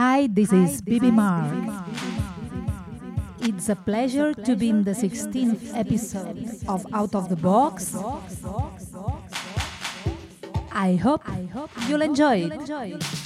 [0.00, 1.68] Hi, this is Bibi March.
[3.40, 7.94] It's a pleasure to be in the 16th episode of Out of the Box.
[10.72, 11.22] I hope
[11.86, 13.19] you'll enjoy it.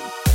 [0.00, 0.27] you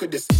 [0.00, 0.33] With this.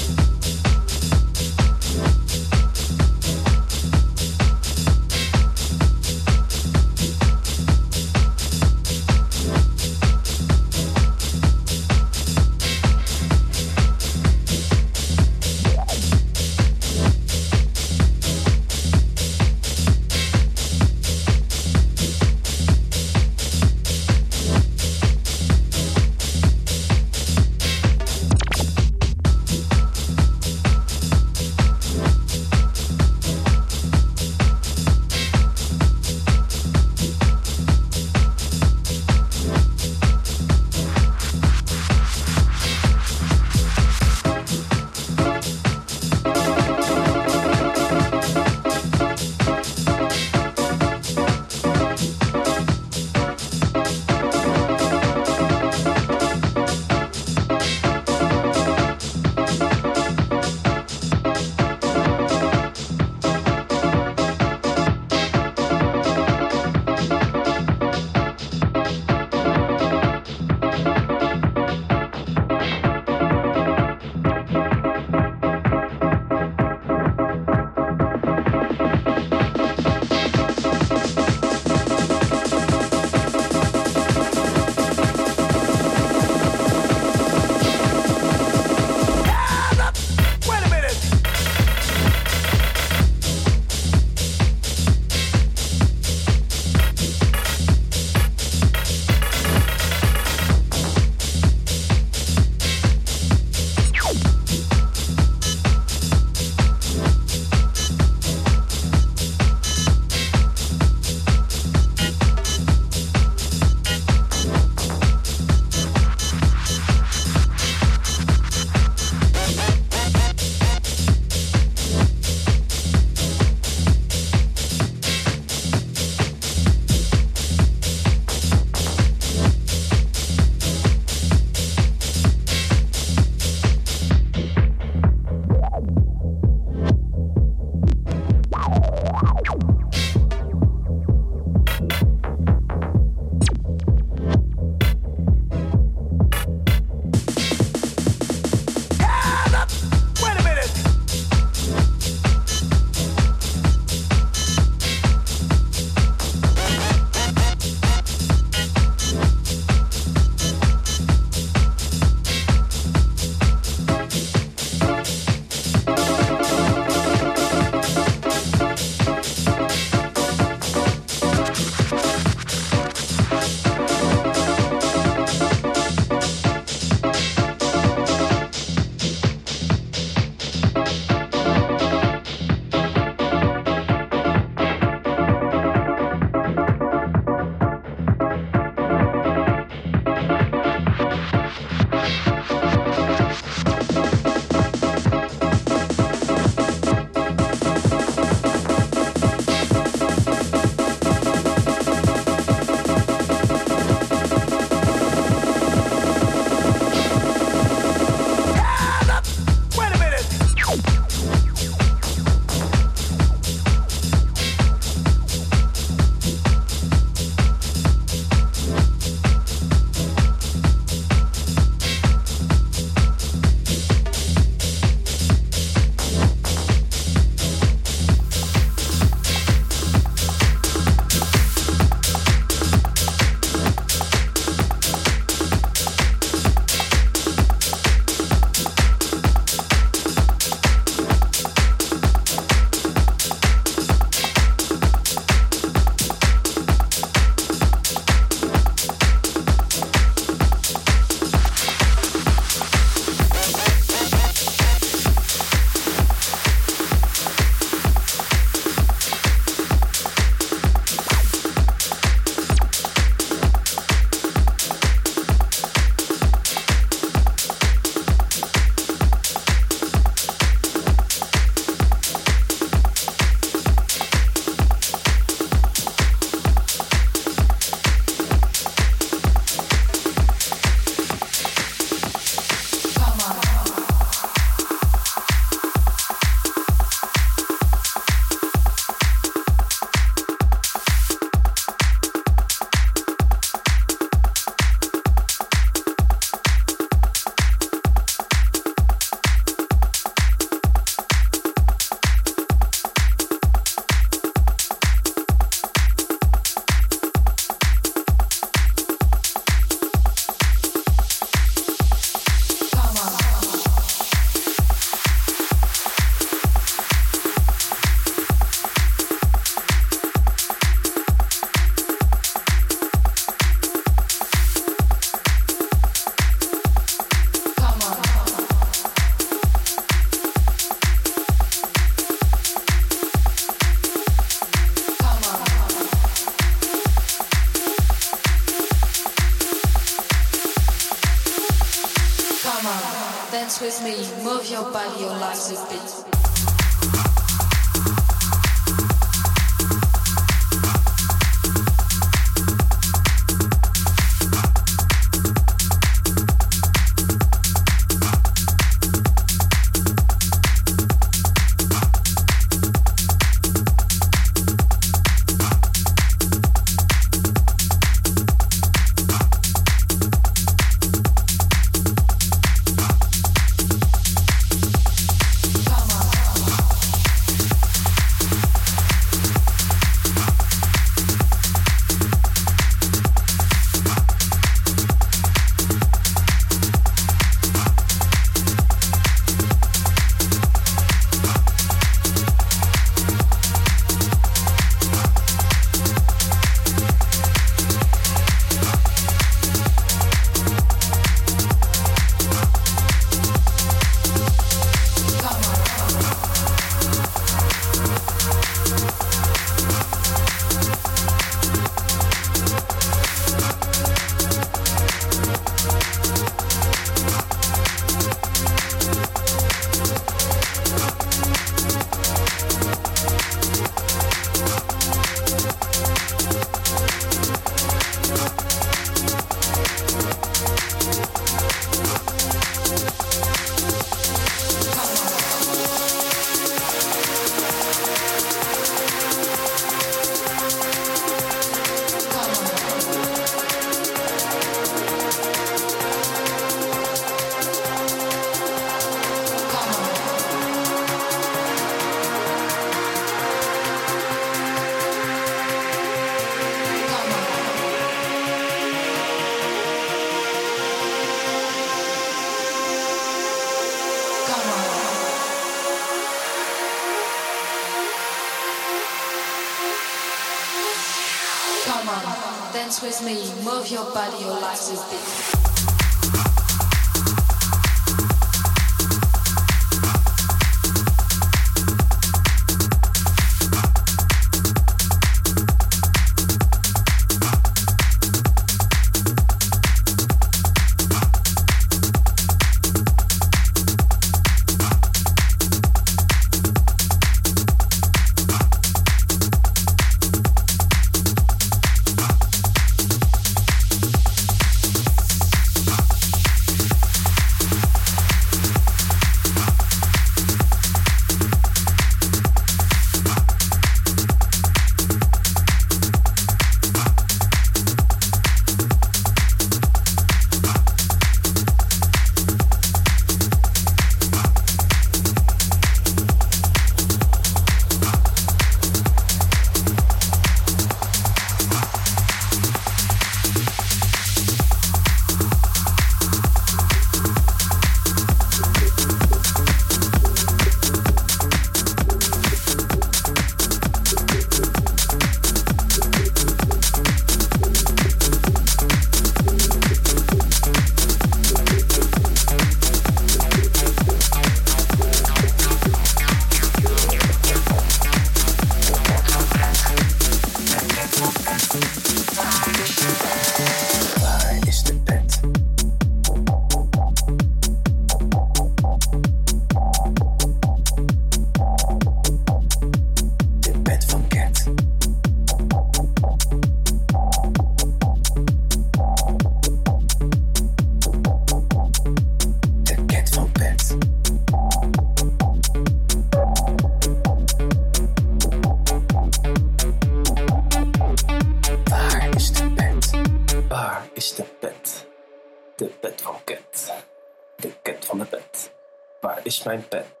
[599.51, 600.00] Mijn pet.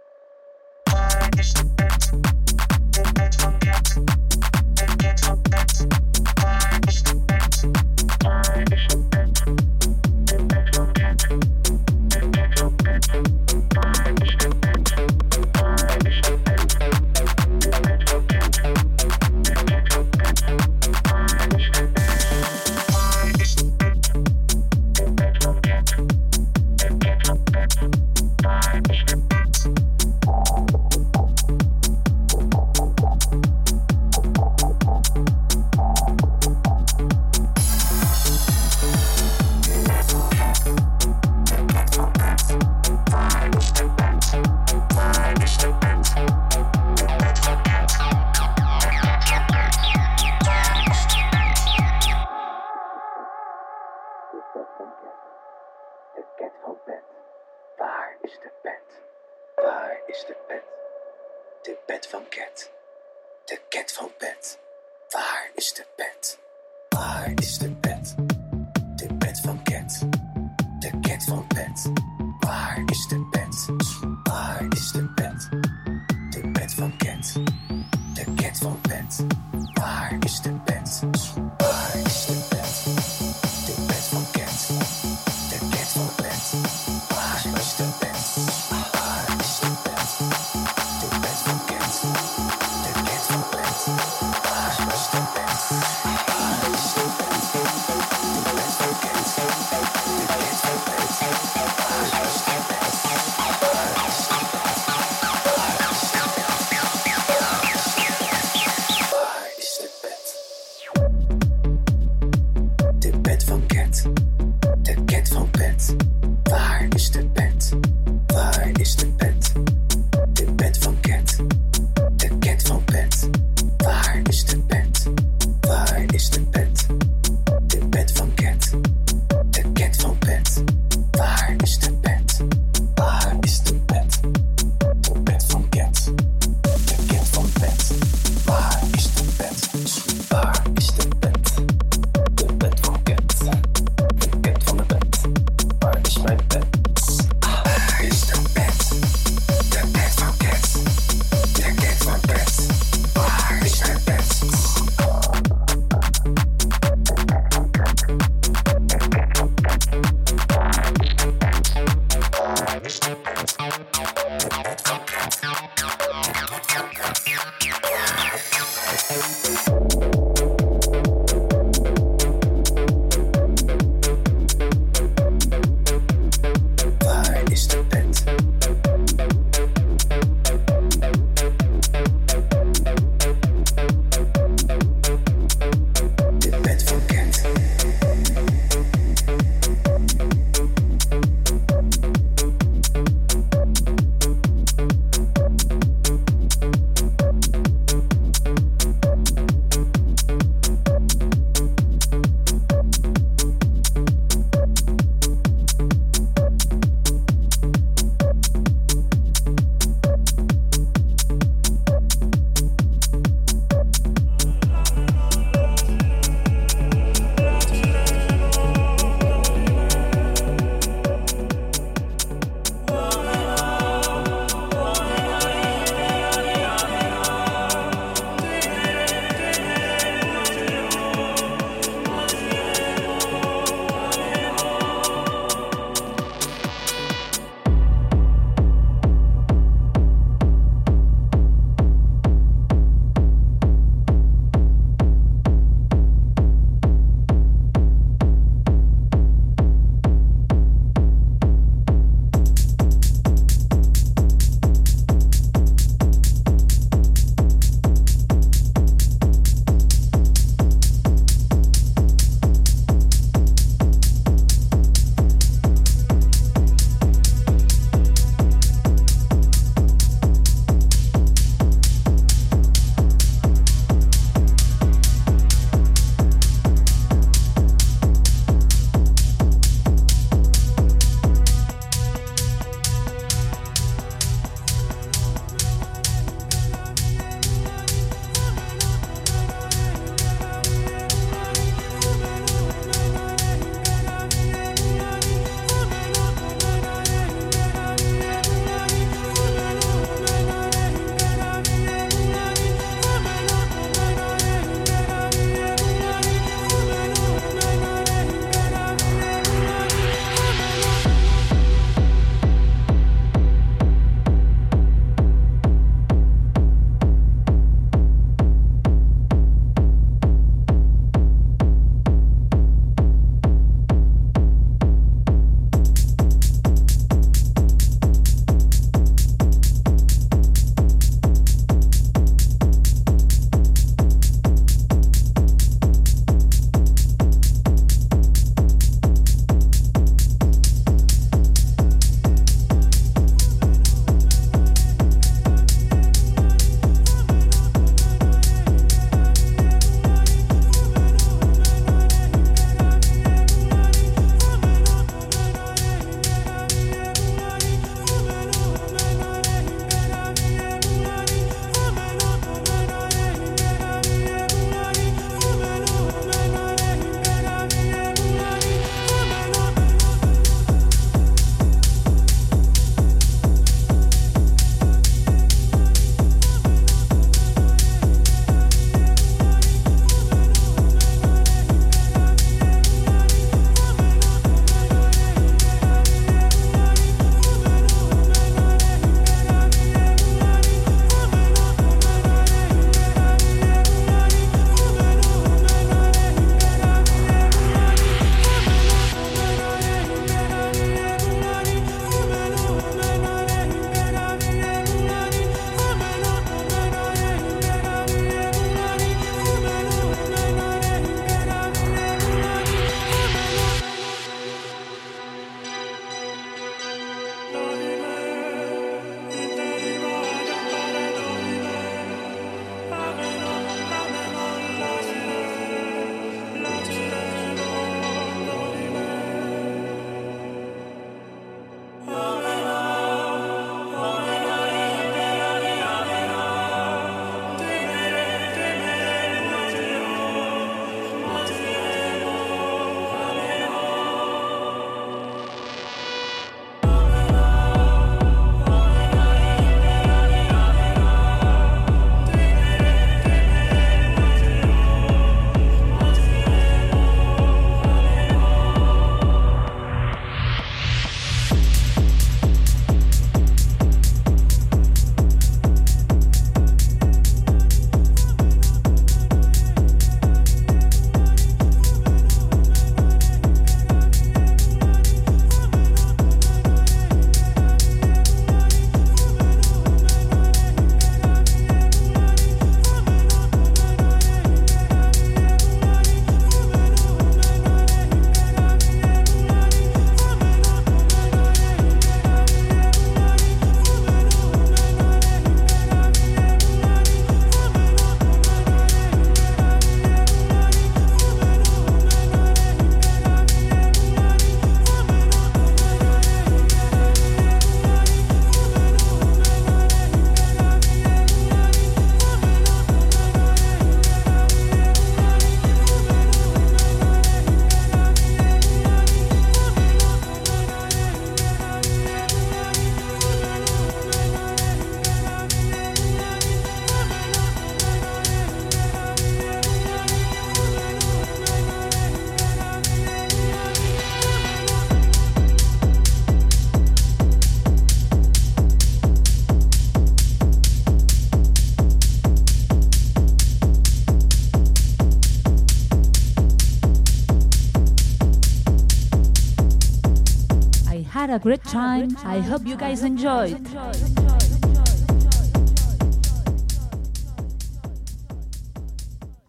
[551.31, 552.17] A great time.
[552.23, 553.65] I hope you guys enjoyed.